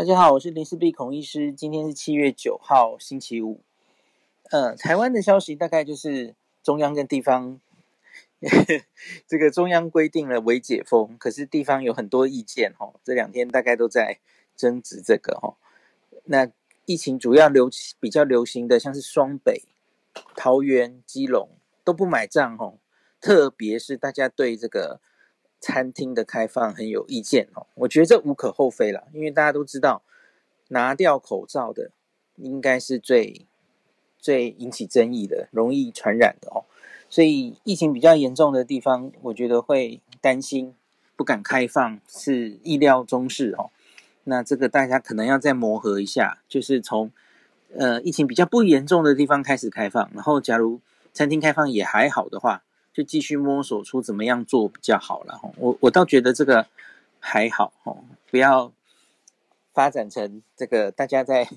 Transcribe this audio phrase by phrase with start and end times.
[0.00, 1.52] 大家好，我是林氏璧孔医师。
[1.52, 3.60] 今天是七月九号，星期五。
[4.44, 7.60] 呃，台湾的消息大概就是中央跟地方，
[9.28, 12.94] 这个中央规定了微解封，可是地方有很多意见哦。
[13.04, 14.20] 这两天大概都在
[14.56, 15.60] 争执这个哦。
[16.24, 16.50] 那
[16.86, 17.68] 疫情主要流
[18.00, 19.64] 比较流行的，像是双北、
[20.34, 21.50] 桃园、基隆
[21.84, 22.78] 都不买账哦。
[23.20, 25.02] 特别是大家对这个。
[25.60, 30.02] 餐厅的开放很有意见哦，我觉得这无可厚非啦，因为大家都知道，
[30.68, 31.90] 拿掉口罩的
[32.36, 33.46] 应该是最
[34.18, 36.64] 最引起争议的、容易传染的哦。
[37.10, 40.74] 所以疫情比较严重的地方，我觉得会担心，
[41.14, 43.70] 不敢开放是意料中事哦。
[44.24, 47.10] 那这个大家可能要再磨合一下，就是从
[47.76, 50.80] 呃疫情比较不严重的地方开始开放，然后假如
[51.12, 52.62] 餐厅开放也还好的话。
[53.00, 56.66] 就继续摸索出怎么样做比较好了哈，我我倒觉得这个
[57.18, 57.96] 还好哈，
[58.30, 58.70] 不要
[59.72, 61.48] 发展成这个大家在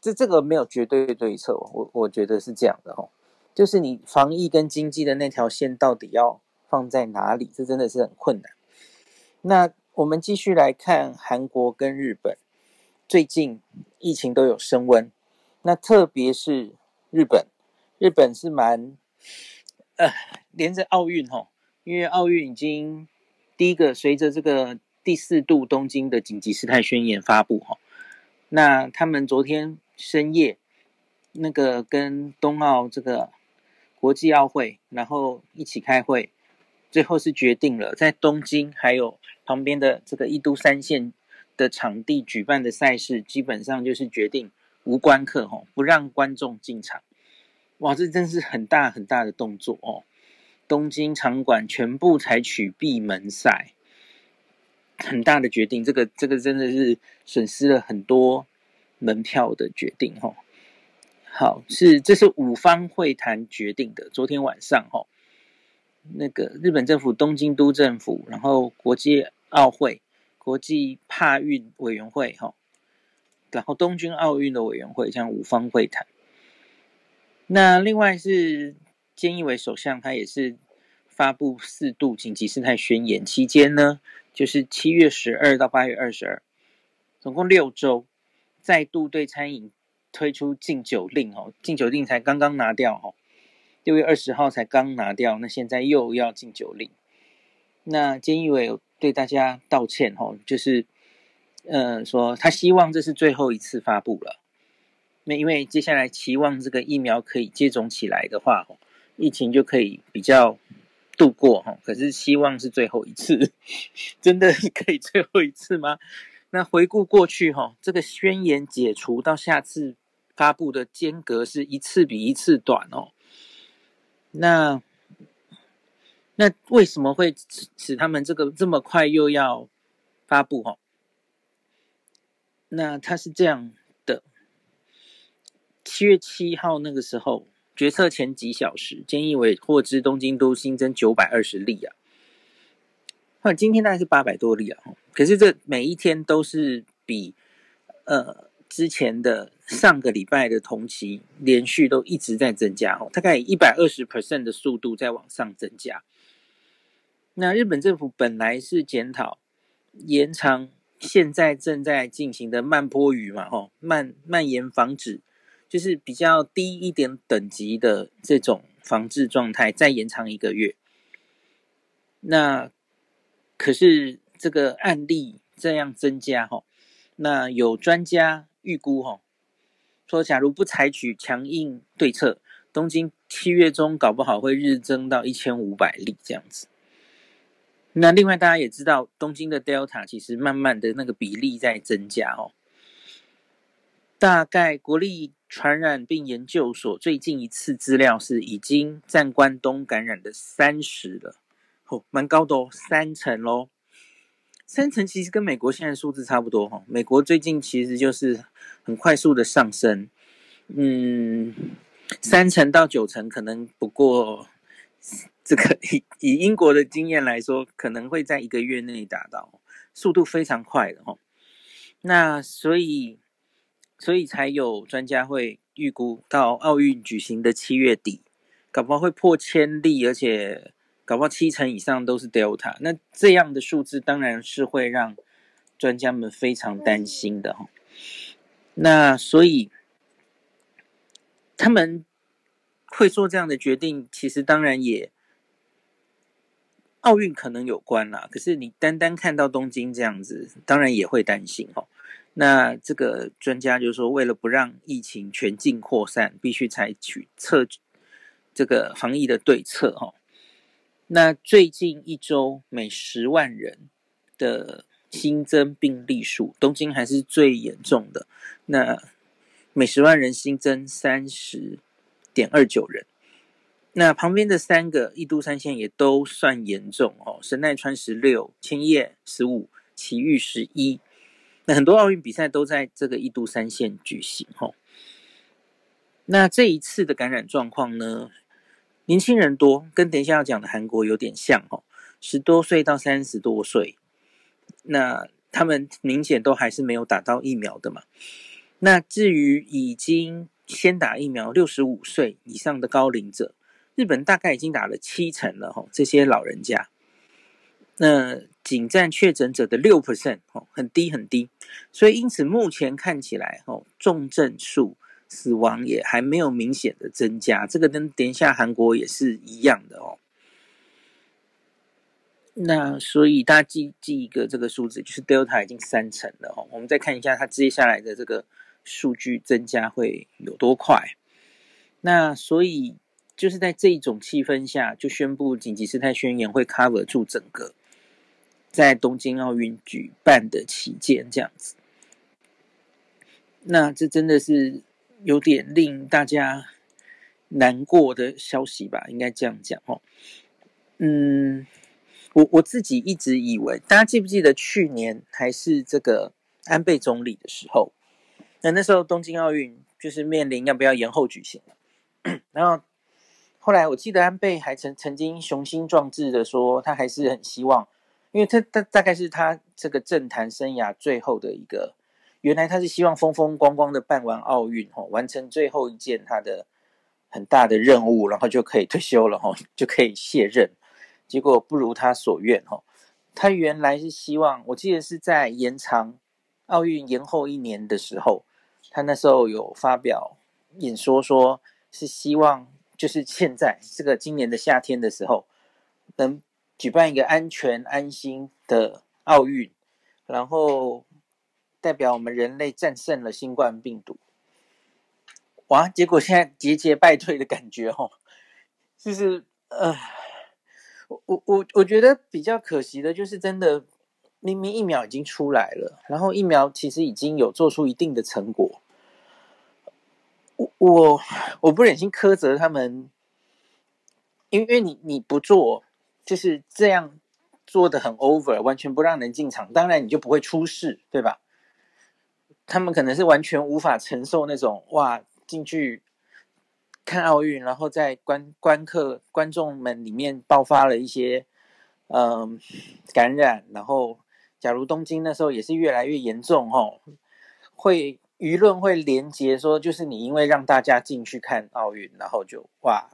[0.00, 3.10] 这这个没有绝对对策，我我觉得是这样的哈，
[3.54, 6.40] 就是你防疫跟经济的那条线到底要
[6.70, 8.52] 放在哪里，这真的是很困难。
[9.42, 12.38] 那我们继续来看韩国跟日本，
[13.06, 13.60] 最近
[13.98, 15.12] 疫情都有升温，
[15.60, 16.72] 那特别是
[17.10, 17.44] 日本，
[17.98, 18.96] 日本是蛮。
[19.96, 20.12] 呃，
[20.50, 21.48] 连着奥运吼，
[21.84, 23.06] 因为奥运已经
[23.56, 27.78] 第一个随着这个第四度东京的紧急事态宣言发布吼，
[28.48, 30.58] 那他们昨天深夜
[31.32, 33.30] 那个跟东奥这个
[34.00, 36.30] 国际奥会，然后一起开会，
[36.90, 41.12] 最后是决定了在东京还有旁边的这个一都三县
[41.56, 44.50] 的场地举办的赛事，基本上就是决定
[44.82, 47.00] 无观客吼，不让观众进场。
[47.84, 50.04] 哇，这真是很大很大的动作哦！
[50.66, 53.74] 东京场馆全部采取闭门赛，
[54.96, 55.84] 很大的决定。
[55.84, 58.46] 这个这个真的是损失了很多
[58.98, 60.34] 门票的决定哦。
[61.24, 64.08] 好，是这是五方会谈决定的。
[64.08, 65.06] 昨天晚上哈，
[66.14, 70.00] 那个日本政府、东京都政府，然后国际奥会、
[70.38, 72.54] 国际帕运委员会哈，
[73.50, 76.06] 然后东京奥运的委员会，这样五方会谈。
[77.46, 78.74] 那另外是
[79.16, 80.56] 菅义伟首相，他也是
[81.06, 84.00] 发布四度紧急事态宣言期间呢，
[84.32, 86.42] 就是七月十二到八月二十二，
[87.20, 88.06] 总共六周，
[88.60, 89.70] 再度对餐饮
[90.10, 93.14] 推出禁酒令哦，禁酒令才刚刚拿掉哦，
[93.84, 96.90] 六月二十号才刚拿掉，那现在又要禁酒令。
[97.84, 100.86] 那菅义伟对大家道歉哦，就是、
[101.68, 104.40] 呃、说他希望这是最后一次发布了。
[105.24, 108.66] 那因为接下来期望这个疫苗可以接种起来的话，
[109.16, 110.58] 疫情就可以比较
[111.16, 111.78] 度过哈。
[111.82, 113.50] 可是希望是最后一次，
[114.20, 115.98] 真的可以最后一次吗？
[116.50, 119.96] 那回顾过去哈，这个宣言解除到下次
[120.36, 123.12] 发布的间隔是一次比一次短哦。
[124.30, 124.82] 那
[126.36, 127.34] 那为什么会
[127.78, 129.68] 使他们这个这么快又要
[130.26, 130.76] 发布哈？
[132.68, 133.72] 那他是这样。
[135.94, 137.46] 七月七号那个时候，
[137.76, 141.94] 决策前几小时，菅义伟获知东京都新增九百二十例啊，
[143.42, 144.82] 那今天大概是八百多例啊。
[145.12, 147.32] 可是这每一天都是比
[148.06, 156.02] 呃之前的上个礼拜的同期连续都一直在增加哦，大概一百二十 percent 的速度在往上增加。
[157.34, 159.38] 那日本政府本来是检讨
[159.92, 160.68] 延长
[160.98, 165.20] 现在正在进行的慢波雨嘛，吼蔓蔓延防止。
[165.68, 170.76] 就是比较低一点等级的这种防治状态，再延长一个月。
[172.20, 172.70] 那
[173.56, 176.62] 可是这个案例这样增加哈，
[177.16, 179.20] 那有专家预估哈，
[180.06, 182.40] 说假如不采取强硬对策，
[182.72, 186.68] 东京七月中搞不好会日增到一千五百例这样子。
[187.94, 192.52] 那另外大家也知道，东京的 Delta 其实慢慢的那个比例在增加哦，
[194.18, 195.32] 大概国立。
[195.56, 201.36] 传染病研究所最近一次资料是已经占关东感染的三十了，
[201.86, 203.68] 哦，蛮高的哦，三成喽。
[204.66, 208.42] 三成其实跟美国现在数字差不多哈，美国最近其实就是
[208.82, 210.08] 很快速的上升，
[210.66, 211.54] 嗯，
[212.20, 214.48] 三成到九成可能不过
[215.44, 219.60] 这个以以英国的经验来说，可能会在一个月内达到，
[219.94, 221.16] 速度非常快的哈。
[222.00, 223.20] 那所以。
[223.98, 228.20] 所以才有专家会预估到奥运举行的七月底，
[228.70, 230.72] 搞不好会破千例，而且
[231.04, 232.76] 搞不好七成以上都是 Delta。
[232.80, 235.16] 那这样的数字当然是会让
[235.78, 237.68] 专家们非常担心的哈。
[238.74, 239.70] 那所以
[241.56, 242.04] 他们
[242.86, 245.10] 会做这样的决定，其实当然也
[247.00, 248.28] 奥运可能有关啦。
[248.30, 251.86] 可是你单单看到东京这样子，当然也会担心哈。
[252.34, 257.66] 那这个专家就说，为了不让疫情全境扩散，必须采取策
[258.52, 260.14] 这个防疫的对策哈。
[261.06, 263.88] 那最近一周每十万人
[264.36, 268.26] 的新增病例数，东京还是最严重的。
[268.66, 269.00] 那
[269.72, 271.78] 每十万人新增三十
[272.32, 273.06] 点二九人。
[273.92, 280.98] 那旁边的三个一都三县也都算严重哦，神奈川十六，千叶十五，埼玉十一。
[281.66, 284.74] 那很多奥运比赛都在这个一都三县举行哦。
[286.26, 288.30] 那这一次的感染状况呢，
[289.06, 291.82] 年轻人多，跟等一下要讲的韩国有点像哦，
[292.20, 293.96] 十多岁到三十多岁。
[294.84, 298.02] 那他们明显都还是没有打到疫苗的嘛。
[298.80, 303.54] 那至于已经先打疫苗六十五岁以上的高龄者，
[303.94, 306.90] 日本大概已经打了七成了哈，这些老人家。
[307.96, 311.48] 那仅占确诊者的六 percent 哦，很低很低。
[311.92, 314.96] 所以因此目前看起来哦，重症数、
[315.28, 317.66] 死亡也还没有明显的增加。
[317.66, 320.18] 这个跟等一下韩国也是一样的哦。
[322.54, 326.66] 那所以大家记记一个这个数字，就是 Delta 已经三成了哦。
[326.70, 328.44] 我们再看一下它接下来的这个
[328.84, 331.16] 数据增加会有多快。
[332.02, 332.94] 那所以
[333.36, 337.74] 就是在这种气氛下，就宣布紧急事态宣言会 cover 住整个
[338.74, 341.76] 在东京奥运举办的期间这样子。
[343.62, 344.82] 那这真的是
[345.22, 346.66] 有点令大家
[347.48, 349.06] 难过的消息吧？
[349.08, 350.02] 应该这样讲哦。
[350.98, 351.66] 嗯。
[352.34, 356.32] 我我自己一直以为，大家记不记得去年还是这个
[356.64, 357.92] 安倍总理的时候，
[358.62, 361.62] 那那时候东京奥运就是面临要不要延后举行，
[362.50, 362.82] 然后
[363.60, 367.86] 后来我记得安倍还曾曾经雄心壮志的说，他还是很希望，
[368.34, 371.94] 因为他大大概是他这个政坛生涯最后的一个，
[372.40, 376.66] 原来他是希望风风光光的办完奥运吼，完成最后一件他的
[377.28, 380.72] 很大的任务，然后就可以退休了吼，就可以卸任。
[381.28, 382.82] 结果不如他所愿哦，
[383.36, 386.18] 他原来是希望，我记得是在延长
[386.66, 388.44] 奥运延后一年的时候，
[388.90, 390.36] 他那时候有发表
[390.78, 391.60] 演说，说
[391.92, 392.66] 是希望
[392.96, 395.46] 就是现在这个今年的夏天的时候，
[396.16, 396.42] 能
[396.78, 399.70] 举办一个安全安心的奥运，
[400.26, 401.04] 然后
[401.80, 404.16] 代表我们人类战胜了新冠病毒。
[405.68, 408.10] 哇，结果现在节节败退的感觉哦，
[408.98, 409.94] 就是呃。
[411.26, 413.84] 我我我觉得比较可惜的就是，真的
[414.40, 418.80] 明明疫苗已经出来了，然后疫苗其实已经有做出一定的成果，
[420.56, 421.20] 我我
[421.60, 423.10] 我不忍心苛责他们，
[424.48, 425.84] 因为因为你你不做
[426.24, 427.18] 就是这样
[427.66, 431.40] 做的很 over，完全不让人进场，当然你就不会出事，对吧？
[432.66, 436.02] 他们可能是完全无法承受那种哇进去。
[437.06, 441.44] 看奥运，然后在观观客观众们里面爆发了一些
[442.06, 442.58] 嗯、
[443.12, 444.20] 感染，然后
[444.58, 447.00] 假如东京那时候也是越来越严重哦，
[447.74, 453.10] 会舆论会连结说，就是你因为让大家进去看奥运，然后就哇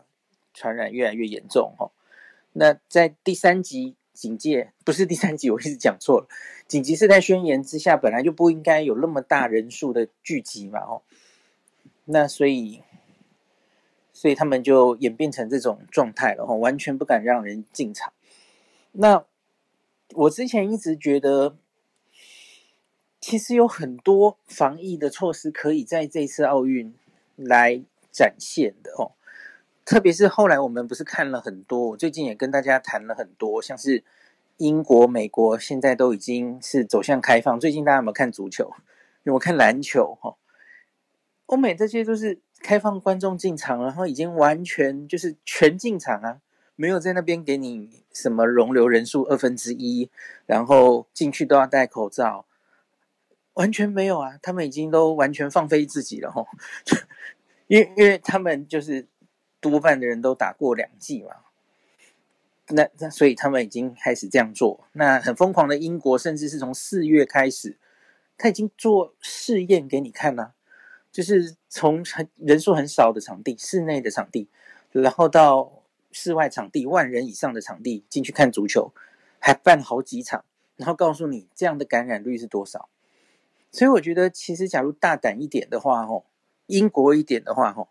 [0.54, 1.90] 传染越来越严重哦。
[2.52, 6.28] 那在第三级警戒，不是第三级，我一直讲错了，
[6.66, 11.02] 紧急事态宣言之下，本来就不应该有那么大人数的聚集嘛哦，
[12.04, 12.82] 那所以。
[14.12, 18.12] 所以他们就演变成这种状态了，哦完全不敢让人进场。
[18.92, 19.24] 那
[20.12, 21.56] 我之前一直觉得，
[23.18, 26.92] 其实有很多防疫的措施可以在这次奥运
[27.36, 29.12] 来展现的哦。
[29.90, 34.04] 特别是后来我们不是看了很多，我最近也跟大家谈了很多，像是
[34.58, 37.58] 英国、美国现在都已经是走向开放。
[37.58, 38.72] 最近大家有没有看足球？
[39.24, 40.16] 有没有看篮球？
[40.20, 40.36] 哈，
[41.46, 42.38] 欧美这些都是。
[42.62, 46.42] 开放观众进场，然后已经完全就是全进场啊，
[46.76, 50.10] 没有在那边给你什么容留人数二分之一，
[50.44, 52.44] 然后进去都要戴口罩，
[53.54, 56.46] 完全没有啊，他们已经都完全放飞自己了吼，
[57.66, 59.08] 因为因为他们就是
[59.60, 61.36] 多半的人都打过两剂嘛，
[62.68, 67.76] 那那所以他们已经开始这样做，那很疯狂的英国甚至是从四月开始，
[68.38, 70.54] 他已经做试验给你看了。
[71.12, 74.48] 就是从很人数很少的场地，室内的场地，
[74.92, 78.92] 然后到室外场地，万人以上的场地进去看足球，
[79.40, 80.44] 还办好几场，
[80.76, 82.88] 然后告诉你这样的感染率是多少。
[83.72, 86.26] 所以我觉得，其实假如大胆一点的话，吼，
[86.66, 87.88] 英国一点的话，吼，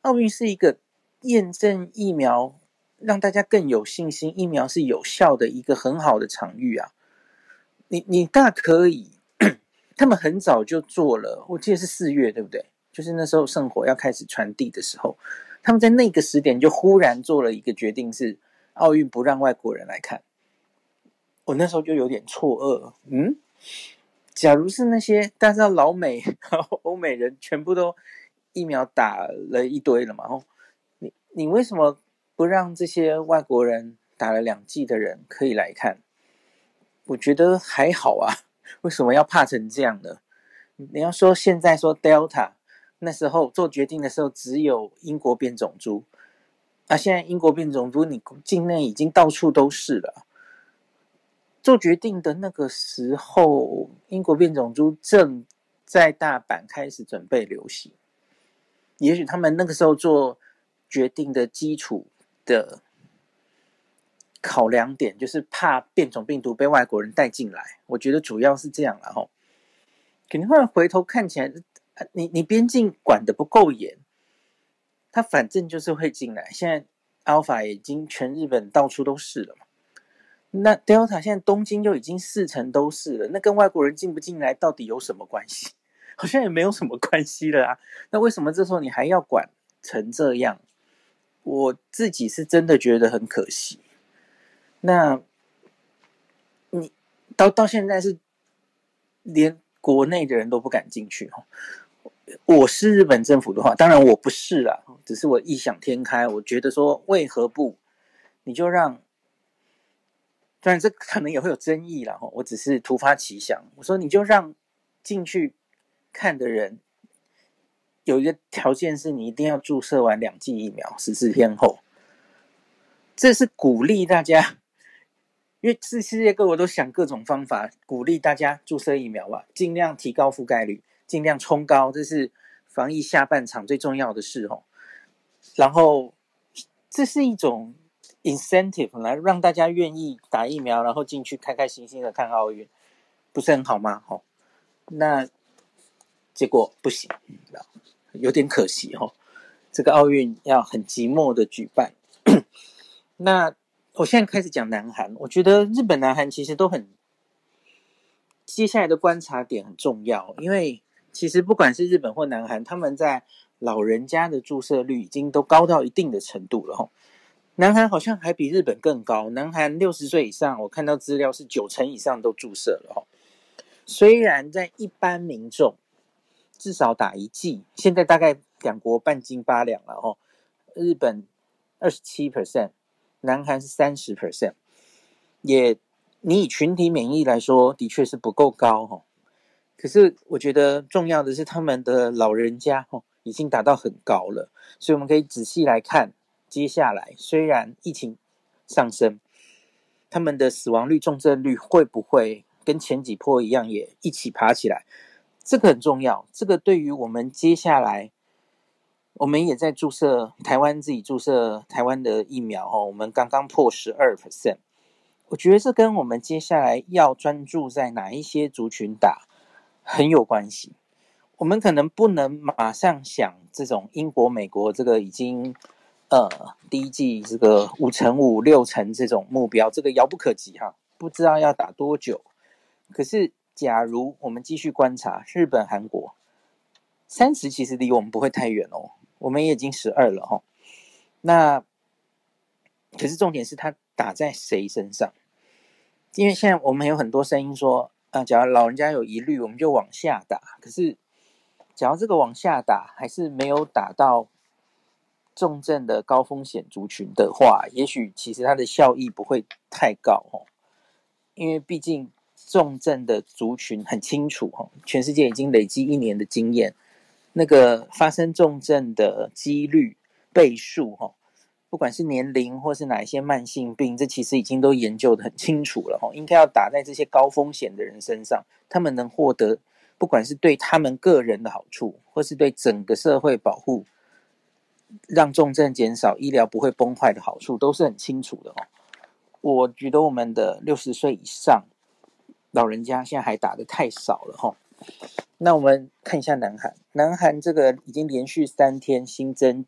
[0.00, 0.78] 奥运是一个
[1.24, 2.58] 验证疫苗，
[2.98, 6.92] 让大家更有信心，疫苗是有效的一个很好的场域啊。
[7.88, 9.10] 你你大可以，
[9.96, 12.66] 他们很早就做了，我记得是四月，对不对？
[12.92, 15.18] 就是那时候圣火要开始传递的时候，
[15.62, 18.38] 他们在那个时点就忽然做了一个决定，是
[18.74, 20.22] 奥运不让外国人来看。
[21.46, 23.36] 我那时候就有点错愕，嗯，
[24.32, 26.22] 假如是那些大家知道老美、
[26.82, 27.94] 欧美人全部都
[28.52, 30.53] 疫苗打了一堆了嘛，哦，你
[31.36, 31.98] 你为什么
[32.36, 35.98] 不让这些外国人打了两剂的人可以来看？
[37.06, 38.46] 我觉得还好啊，
[38.82, 40.20] 为什么要怕成这样呢？
[40.76, 42.52] 你要说现在说 Delta，
[43.00, 46.04] 那时候做决定的时候只有英国变种株，
[46.86, 50.24] 啊，现在英国变种株你境内已经到处都是了。
[51.60, 55.44] 做决定的那个时候，英国变种株正
[55.84, 57.92] 在大阪开始准备流行。
[58.98, 60.38] 也许他们那个时候做
[60.88, 62.06] 决定的基础
[62.44, 62.82] 的
[64.40, 67.78] 考量点，就是怕变种病毒被外国人带进来。
[67.86, 69.28] 我觉得主要是这样了哈。
[70.28, 71.52] 肯定会回头看起来，
[72.12, 73.98] 你你边境管得不够严，
[75.12, 76.48] 他反正就是会进来。
[76.50, 76.84] 现在
[77.24, 79.66] Alpha 已经全日本到处都是了嘛。
[80.50, 85.72] 那 Delta 现在东京就已经四成都是了，那跟外国人进不进来到底有什么关系？
[86.16, 87.78] 好像也没有什么关系了啊。
[88.10, 89.50] 那为什么这时候你还要管
[89.82, 90.60] 成这样？
[91.44, 93.78] 我自己是真的觉得很可惜。
[94.80, 95.22] 那，
[96.70, 96.92] 你
[97.36, 98.18] 到到现在是
[99.22, 101.44] 连国内的人都不敢进去哦。
[102.46, 107.78] 我是日本政府的话，当然我不是啦，只是我异想天开，我觉得说为何不？
[108.42, 109.00] 你就让。
[110.60, 112.26] 当然，这可能也会有争议了哈。
[112.32, 114.54] 我只是突发奇想，我说你就让
[115.02, 115.54] 进去
[116.10, 116.78] 看的人
[118.04, 121.80] 有一个条件，是你一定要注射完两剂疫苗，十四天后。
[123.16, 124.58] 这是鼓励大家，
[125.60, 132.30] 因为世世界各国都想各种方法鼓励大家注射疫苗吧，尽量提高覆盖率，尽量冲高，这是
[132.66, 134.62] 防疫下半场最重要的事哦。
[135.56, 136.14] 然后，
[136.88, 137.74] 这是一种。
[138.22, 142.66] incentive 来让大家愿意打疫苗，然后进去开开心心的看奥运，
[143.34, 144.02] 不是很好吗？
[144.08, 144.22] 哦，
[144.88, 145.28] 那
[146.32, 147.10] 结果不行，
[148.14, 149.12] 有点可惜哦。
[149.72, 151.92] 这个奥运要很寂寞的举办。
[153.18, 153.54] 那
[153.94, 156.88] 我现在开始讲南韩，我觉得日本、南韩其实都很，
[158.44, 163.24] 接下来的观察点很重要，因为其实不管是日本或南韩，他们在
[163.58, 166.90] 老人家的注射率已经都高到一定的程度了，哦。
[167.56, 169.30] 南韩好像还比日本更高。
[169.30, 173.04] 南韩六十岁以上，我看到资料是九成以上都注射了哈。
[173.86, 175.76] 虽然在一般民众
[176.64, 180.16] 至少打一剂，现在大概两国半斤八两了哈。
[180.74, 181.26] 日本
[181.78, 182.70] 二十七 percent，
[183.20, 184.54] 南韩是三十 percent，
[185.42, 185.76] 也
[186.22, 189.02] 你以群体免疫来说，的确是不够高哈。
[189.76, 196.12] 可是我觉得重要的是他们的老人家哈已经达到很高了，所以我们可以仔细来看。
[196.48, 198.16] 接下来，虽然疫情
[198.66, 199.20] 上升，
[200.08, 204.86] 他们的死亡率、重症率会不会跟前几波一样也一起爬起来？
[205.44, 206.26] 这个很重要。
[206.32, 208.10] 这个对于我们接下来，
[209.12, 212.86] 我们也在注射台湾自己注射台湾的疫苗哦。
[212.86, 214.56] 我们刚刚破十二 percent，
[215.28, 219.28] 我觉得这跟我们接下来要专注在哪一些族群打
[219.82, 220.72] 很有关系。
[221.36, 225.54] 我们可能不能马上想这种英国、美国这个已经。
[226.10, 226.28] 呃，
[226.70, 232.20] 第一季这个五成五、六成这种目标，这个遥不可及哈，不知道要打多久。
[232.92, 236.14] 可是，假如我们继续观察日本、韩国，
[237.06, 240.42] 三十其实离我们不会太远哦，我们也已经十二了哈。
[241.20, 241.64] 那
[242.98, 245.12] 可是重点是它打在谁身上？
[246.14, 250.40] 因为现在我们有很多声音说，啊，假如老人家有疑虑，我们就往下打。
[250.60, 250.96] 可是，
[251.74, 254.28] 假如这个往下打还是没有打到。
[255.36, 260.46] 重症的高风险族群的话，也许其实它的效益不会太高哦，
[261.34, 262.08] 因为毕竟
[262.46, 266.74] 重症的族群很清楚哦，全世界已经累积一年的经验，
[267.32, 269.96] 那个发生重症的几率
[270.32, 271.12] 倍数哈，
[271.70, 279.58] 不管是年龄或是哪一些慢性病，这其实已经都研究的很清楚了哈，应该要打在这些高风险的人身上，他们能获得
[279.98, 283.84] 不管是对他们个人的好处，或是对整个社会保护。
[285.08, 288.54] 让重症减少，医疗不会崩坏的好处都是很清楚的哦。
[289.40, 291.64] 我觉得我们的六十岁以上
[292.54, 294.56] 老人家现在还打的太少了哈。
[295.38, 299.66] 那我们看一下南韩，南韩这个已经连续三天新增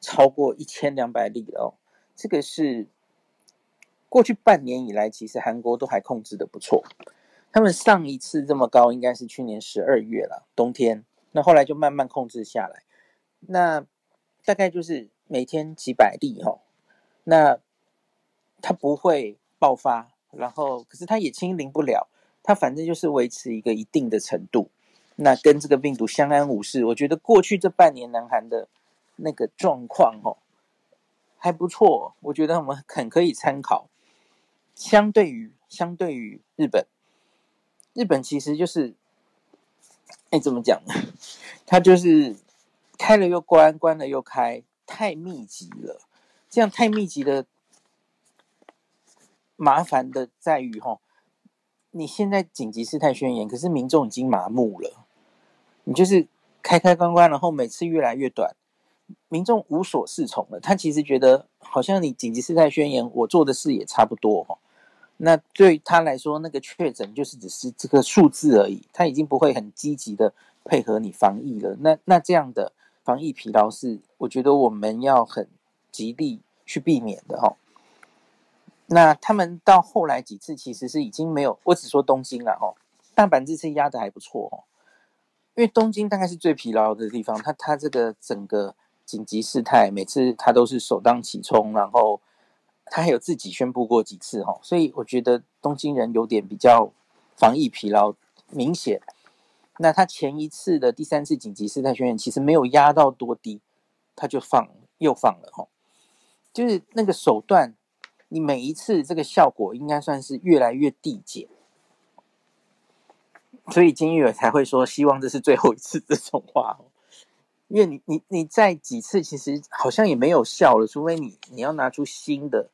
[0.00, 1.68] 超过一千两百例了哦，
[2.16, 2.88] 这个是
[4.08, 6.82] 过去半年以来，其实韩国都还控制的不错。
[7.52, 11.04] 他们上一次这么高应该是去年十二月了，冬天。
[11.32, 12.82] 那后来就慢慢控制下来，
[13.40, 13.86] 那
[14.44, 16.58] 大概就是每天几百例哈。
[17.24, 17.58] 那
[18.60, 22.08] 它不会爆发，然后可是它也清零不了，
[22.42, 24.70] 它反正就是维持一个一定的程度。
[25.16, 28.68] 那跟这个病毒相安无事，我觉得过去这半年南韩的
[29.16, 30.38] 那个状况哦
[31.36, 33.88] 还不错，我觉得我们很可以参考。
[34.74, 36.86] 相对于相对于日本。
[37.94, 38.94] 日本其实就是，
[40.30, 40.94] 哎，怎么讲呢？
[41.66, 42.36] 它就是
[42.96, 46.00] 开了又关，关了又开，太密集了。
[46.48, 47.44] 这样太密集的，
[49.60, 51.00] 麻烦的在于哈，
[51.90, 55.04] 你现在紧急事态宣言，可是民众已经麻木了。
[55.82, 56.28] 你就是
[56.62, 58.54] 开开关关，然后每次越来越短，
[59.28, 60.60] 民众无所适从了。
[60.60, 64.58] 他其实觉得，好像你紧急事态宣言，我做的事也差不多哈。
[65.16, 70.32] 那对他来说，那个确诊就是只是这个数字而已，他已经不会很积极的
[70.64, 71.76] 配合你防疫了。
[71.80, 72.72] 那那这样的
[73.02, 75.48] 防疫疲劳是，我觉得我们要很
[75.90, 77.56] 极力去避免的哈。
[78.88, 82.74] 那他们到后来几次其实是已经没有，我只说东京了哈，
[83.14, 84.68] 大阪这次压得还不错哦，
[85.54, 92.20] 因为东京大概是最疲劳的地方，他他这个整个紧急事态，每次他都是首当其冲，然后。
[92.90, 96.90] 他还有自己宣布过几次哈，所以我觉得东京人有点比较
[97.36, 98.14] 防疫疲劳
[98.48, 99.02] 明显。
[99.76, 103.60] 那他前一次的第三次紧急事态宣言其实没有压到多低，
[104.16, 104.66] 他就放
[104.96, 105.68] 又放了哈，
[106.54, 107.74] 就是那个手段，
[108.28, 111.48] 你每一次这个效果应该算是越来越递减，
[113.68, 116.78] 所以金玉儿才会说希望这是最后一次这种话。
[117.68, 122.70] 因为你你你再几次其实好像也没有效了，除非你你要拿出新的。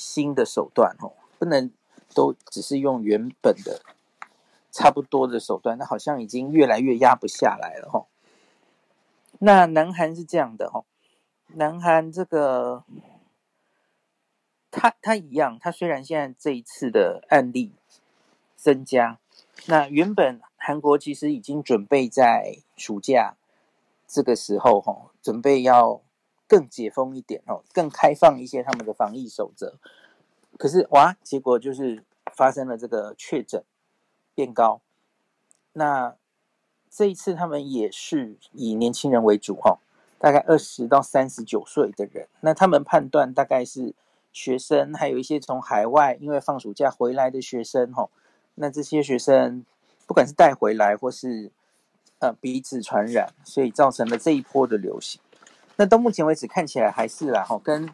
[0.00, 1.72] 新的手段哦，不能
[2.14, 3.82] 都只是用原本的
[4.70, 8.06] 差不多的手段，那好像已经越来越压不下来了哈。
[9.40, 10.84] 那南韩是这样的哈，
[11.48, 12.84] 南韩这个
[14.70, 17.72] 他他一样，他虽然现在这一次的案例
[18.56, 19.18] 增加，
[19.66, 23.36] 那原本韩国其实已经准备在暑假
[24.06, 26.02] 这个时候哈，准备要。
[26.50, 29.74] 更解封一点哦，更开放一些他们的防疫守则。
[30.56, 32.02] 可是哇，结果就是
[32.32, 33.62] 发生了这个确诊
[34.34, 34.80] 变高。
[35.74, 36.16] 那
[36.88, 39.78] 这一次他们也是以年轻人为主哈，
[40.18, 42.28] 大概二十到三十九岁的人。
[42.40, 43.94] 那他们判断大概是
[44.38, 48.08] 学生，还有一些从海外因为放暑假回来的学生哈。
[48.54, 49.64] 那这些学生
[50.06, 51.50] 不管是带回来或是
[52.20, 55.20] 呃彼此传染，所以造成了这一波的流行。
[55.74, 57.88] 那到目前为止看起来还是啦，哈，跟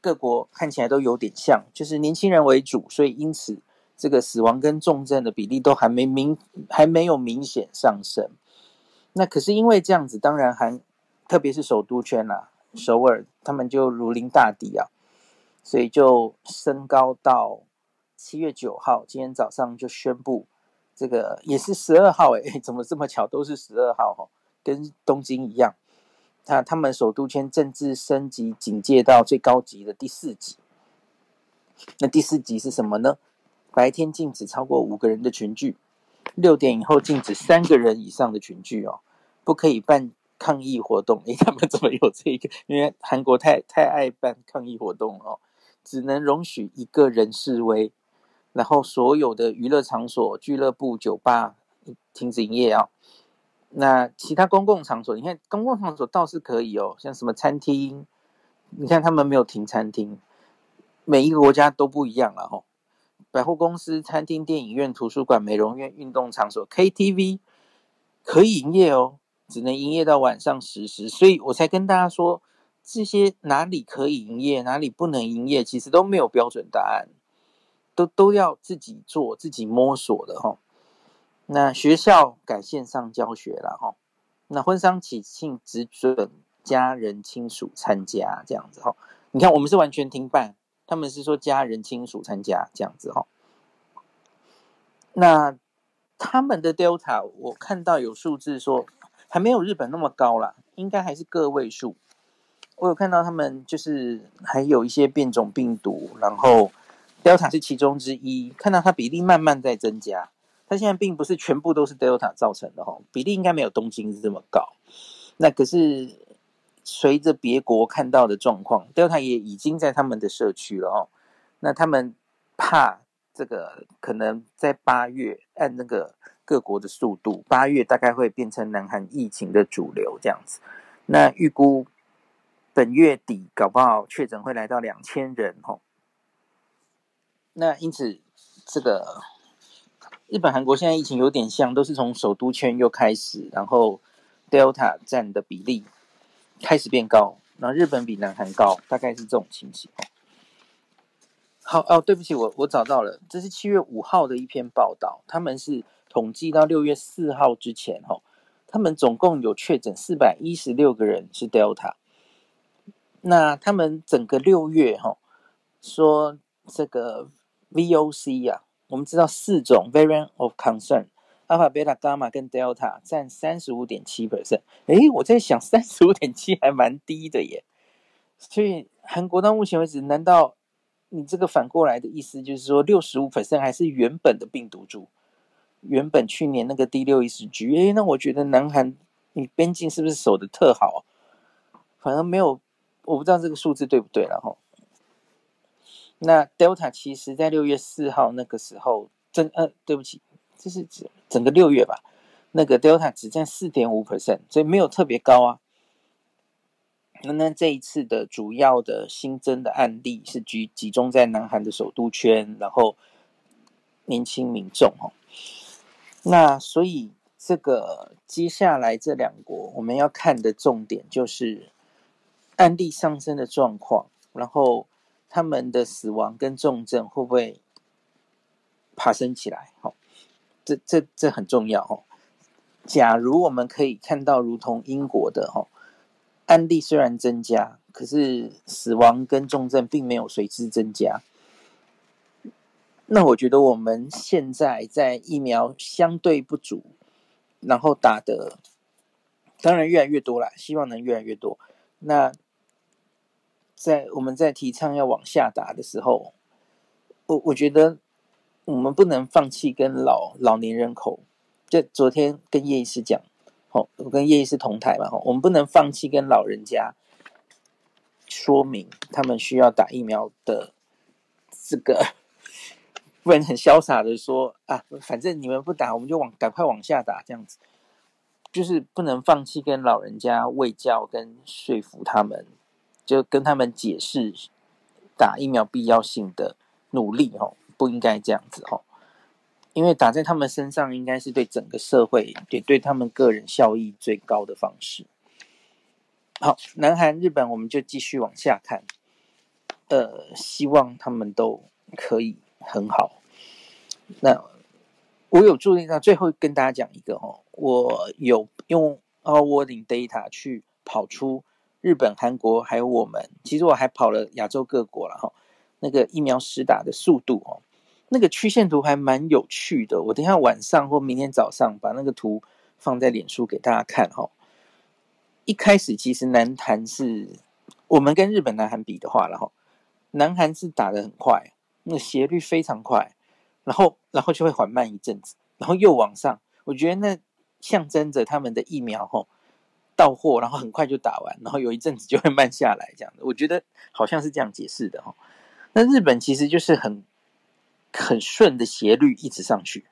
[0.00, 3.58] 各国看起来都有点像，就是年轻人为主，所以因此
[3.96, 6.36] 这个死亡跟重症的比例都还没明
[6.68, 8.30] 还没有明显上升。
[9.12, 10.80] 那可是因为这样子，当然还
[11.28, 14.86] 特别是首都圈啦，首尔他们就如临大敌啊，
[15.62, 17.60] 所以就升高到
[18.16, 20.46] 七月九号，今天早上就宣布
[20.94, 24.28] 这个也是十二号，哎， 怎么这么巧都是十二号哈，
[24.62, 25.74] 跟东京一样。
[26.46, 30.56] 那他们首都圈政治升级警戒到最高级的第四级。
[32.00, 33.16] 那第四级是什么呢？
[33.72, 35.76] 白天禁止超过五个人的群聚，
[36.34, 39.00] 六点以后禁止三个人以上的群聚哦，
[39.44, 41.22] 不可以办抗议活动。
[41.26, 42.50] 诶，他们怎么有这个？
[42.66, 45.38] 因为韩国太太爱办抗议活动哦，
[45.84, 47.92] 只能容许一个人示威，
[48.52, 51.54] 然后所有的娱乐场所、俱乐部、酒吧
[52.12, 52.88] 停止营业啊。
[53.70, 58.06] 那其他公共场所，你看公共场所倒是可以哦，像什么餐厅，
[58.70, 60.18] 你看他们没有停餐厅，
[61.04, 62.64] 每一个国家都不一样了哈。
[63.30, 67.38] 百货公司、餐厅、电影院、图书馆、美容院、运动场所、KTV
[68.22, 69.16] 可以营业哦，
[69.48, 72.42] 只能营业到晚上十时，所以我才跟大家说，
[72.84, 77.08] 这些哪里可以营业，哪里不能营业，其实都没有标准答案，
[77.94, 80.58] 都都要自己做、自己摸索的哈。
[81.46, 83.94] 那学校改线上教学了哈，
[84.48, 86.30] 那婚丧喜庆只准
[86.64, 88.96] 家人亲属参加这样子哈。
[89.30, 90.54] 你看我们是完全停办，
[90.86, 93.26] 他们是说家人亲属参加这样子哈。
[95.14, 95.56] 那
[96.18, 98.86] 他们的 Delta 我看到有数字说
[99.28, 101.96] 还没有日本那么高啦，应该还是个位数。
[102.76, 106.72] 我有看到他们就是还有一些变种病毒，然后
[107.22, 110.30] Delta 是其中之一，看到它比例慢慢在增加。
[110.68, 114.72] 它现在并不是全部都是 Delta 造成的哈，比例应该没有东京这么高。
[115.36, 116.08] 那可是
[116.82, 121.08] 随着别国看到的状况，Delta 也已经在他们的社区了哦。
[121.60, 122.14] 那他们
[122.56, 123.00] 怕
[123.34, 130.60] 这个可能在八月按那个各国的速度，八月大概会变成南韩疫情的主流这样子。
[131.06, 131.86] 那预估
[132.74, 135.80] 本月底搞不好确诊会来到两千人哦。
[137.54, 138.18] 那因此
[138.64, 139.22] 这个
[140.28, 144.00] 日本、韩国现在疫情有点像，都是从首都圈又开始，然后
[144.50, 145.84] Delta 占的比例
[146.62, 149.90] 开始变高，然后日本比南韩高，大概是这种情形。
[151.64, 158.20] 好哦，对不起，我我找到了，这是七月五号的一篇报道，他们是统计到六月四号之前，哈，
[158.66, 161.94] 他们总共有确诊四百一十六个人是 Delta，
[163.22, 165.16] 那他们整个六月，哈，
[165.80, 167.30] 说这个
[167.72, 177.64] VOC、啊，我们知道四种 Variant of Concern，Alpha、Beta、Gamma 跟 Delta 占三十五点七 percent，诶，我在想三十五点七还蛮低的耶，
[178.38, 180.54] 所以韩国到目前为止，难道？
[181.14, 185.08] 你这个反过来的意思就是说，六十五 percent 还是原本的病毒株，
[185.82, 188.96] 原本去年那个 D 六一十 G，哎，那我觉得南韩
[189.34, 191.04] 你边境是不是守得特好？
[191.98, 192.58] 反而没有，
[193.04, 194.56] 我不知道这个数字对不对了哈。
[196.18, 200.20] 那 Delta 其实在六月四号那个时候，整呃，对不起，
[200.56, 202.02] 这是整整个六月吧，
[202.52, 205.58] 那个 Delta 只占四点五 percent，所以没有特别高啊。
[207.24, 212.96] 那那这一次的主要的新增的案例是集集中在南韩的首都圈，然后
[214.06, 215.10] 年轻民众哦。
[216.24, 221.70] 那所以这个接下来这两国我们要看的重点就是
[222.62, 224.86] 案例上升的状况，然后
[225.28, 227.60] 他们的死亡跟重症会不会
[228.94, 229.72] 爬升起来？
[229.80, 229.92] 哈，
[230.64, 232.04] 这这这很重要哈。
[232.84, 235.66] 假如我们可以看到如同英国的哈。
[236.46, 241.20] 案例虽然增加，可是死亡跟重症并没有随之增加。
[243.06, 246.82] 那我觉得我们现在在疫苗相对不足，
[247.60, 248.58] 然后打的
[249.60, 251.58] 当然越来越多了，希望能越来越多。
[252.00, 252.32] 那
[253.82, 256.34] 在我们在提倡要往下打的时候，
[257.26, 257.98] 我我觉得
[258.64, 261.18] 我们不能放弃跟老老年人口。
[261.68, 263.20] 就昨天跟叶医师讲。
[263.72, 266.94] 哦，我跟叶医师同台嘛，哈，我们不能放弃跟老人家
[268.28, 270.72] 说明他们需要打疫苗的
[271.50, 272.04] 这个，
[273.24, 277.58] 不然很潇洒的说啊，反正你们不打，我们就往赶快往下打，这样子，
[278.52, 282.46] 就是不能放弃跟老人家卫教跟说服他们，
[283.04, 284.34] 就跟他们解释
[285.16, 286.56] 打疫苗必要性的
[286.90, 288.82] 努力，哦，不应该这样子，哦。
[289.74, 295.06] 因为打在他们身上，应该是对整个社会，也对他们个人效益最高的方式。
[296.40, 298.84] 好，南韩、日本，我们就继续往下看。
[299.88, 301.62] 呃，希望他们都
[301.96, 303.22] 可以很好。
[304.20, 304.44] 那
[305.30, 311.44] 我有注意到，最后跟大家讲一个哦，我有用 o u r w o r d i n g Data 去跑出
[311.82, 315.30] 日本、韩国还有我们，其实我还跑了亚洲各国了哈。
[315.80, 317.60] 那个疫苗施打的速度哦。
[318.08, 322.42] 那个曲线图还蛮有趣的，我等一下晚上或明天早上把那个图
[322.78, 324.30] 放在脸书给大家看哈。
[325.44, 327.30] 一开始其实南韩是
[327.88, 329.50] 我们跟日本、南韩比的话，然后
[330.12, 331.52] 南韩是打得很快，
[331.84, 333.16] 那个斜率非常快，
[333.64, 336.38] 然后然后就会缓慢一阵子，然后又往上。
[336.64, 337.18] 我觉得那
[337.60, 339.26] 象征着他们的疫苗吼
[339.96, 343.24] 到货，然后很快就打完，然后有一阵子就会慢下来这样的。
[343.24, 345.14] 我觉得好像是这样解释的哈。
[345.72, 347.04] 那日本其实就是很。
[347.94, 349.84] 很顺的斜率一直上去，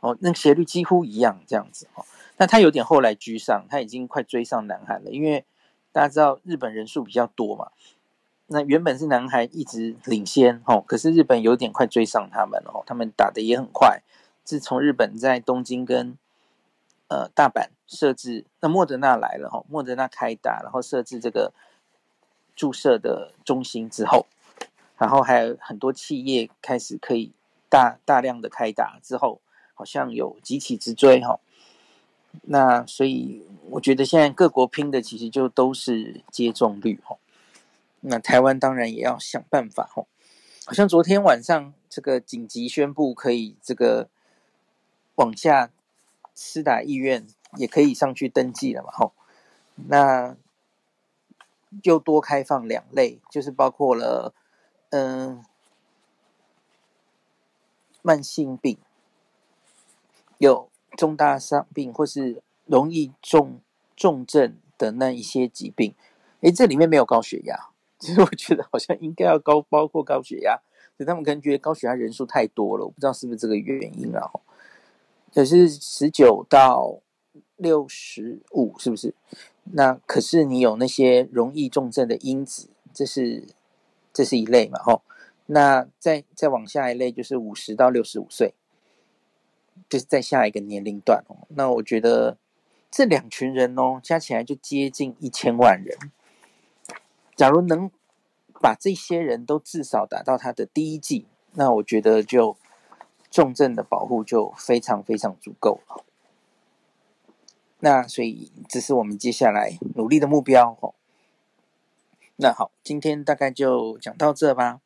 [0.00, 2.06] 哦，那斜率几乎一样这样子哦。
[2.38, 5.44] 那他有点后来居上，他已经快追上南韩了，因为
[5.92, 7.70] 大家知道日本人数比较多嘛。
[8.46, 14.00] 那原本是南韩一直领先哦，可是日本有点快追上他们哦，他们打的也很快。
[14.42, 16.16] 自从日本在东京跟
[17.08, 21.52] 呃大阪设置，那莫德纳来了哈，莫德纳开打，然后设置这个
[22.56, 24.26] 注射的中心之后。
[24.98, 27.32] 然后还有很多企业开始可以
[27.68, 29.40] 大大量的开打之后，
[29.74, 31.40] 好像有急起直追哈。
[32.42, 37.16] 那所以我觉得现在各国拼的其实就都是接种率哈。
[38.00, 40.04] 那台湾当然也要想办法哈。
[40.64, 44.08] 好像昨天晚上这个紧急宣布可以这个
[45.16, 45.70] 往下
[46.36, 47.26] 施打意愿
[47.56, 49.12] 也可以上去登记了嘛哈。
[49.88, 50.36] 那
[51.82, 54.34] 又多开放两类，就是包括了。
[54.94, 55.42] 嗯，
[58.02, 58.76] 慢性病、
[60.36, 63.60] 有重大伤病或是容易重
[63.96, 65.94] 重症的那一些疾病，
[66.42, 67.70] 诶，这里面没有高血压。
[67.98, 70.60] 其实我觉得好像应该要高，包括高血压，
[70.98, 74.30] 所以他们可能觉得高血压人数太多了，我不知道是不是这个原因啊。
[75.32, 76.98] 可是十九到
[77.62, 79.14] 六十五是不是？
[79.64, 83.44] 那可是你有那些容易重症的因子，这是
[84.12, 84.80] 这是一类嘛？
[84.82, 85.02] 吼，
[85.46, 88.54] 那再再往下一类就是五十到六十五岁，
[89.88, 91.46] 就是在下一个年龄段哦。
[91.50, 92.36] 那我觉得
[92.90, 95.96] 这两群人哦，加起来就接近一千万人。
[97.36, 97.88] 假如能
[98.60, 102.56] 把这些人都至少打到他的第一剂，那我觉得就
[103.30, 106.04] 重症的保护就非常非常足够了。
[107.84, 110.94] 那所以这是我们接下来努力的目标哦。
[112.36, 114.80] 那好，今天大概就讲到这吧。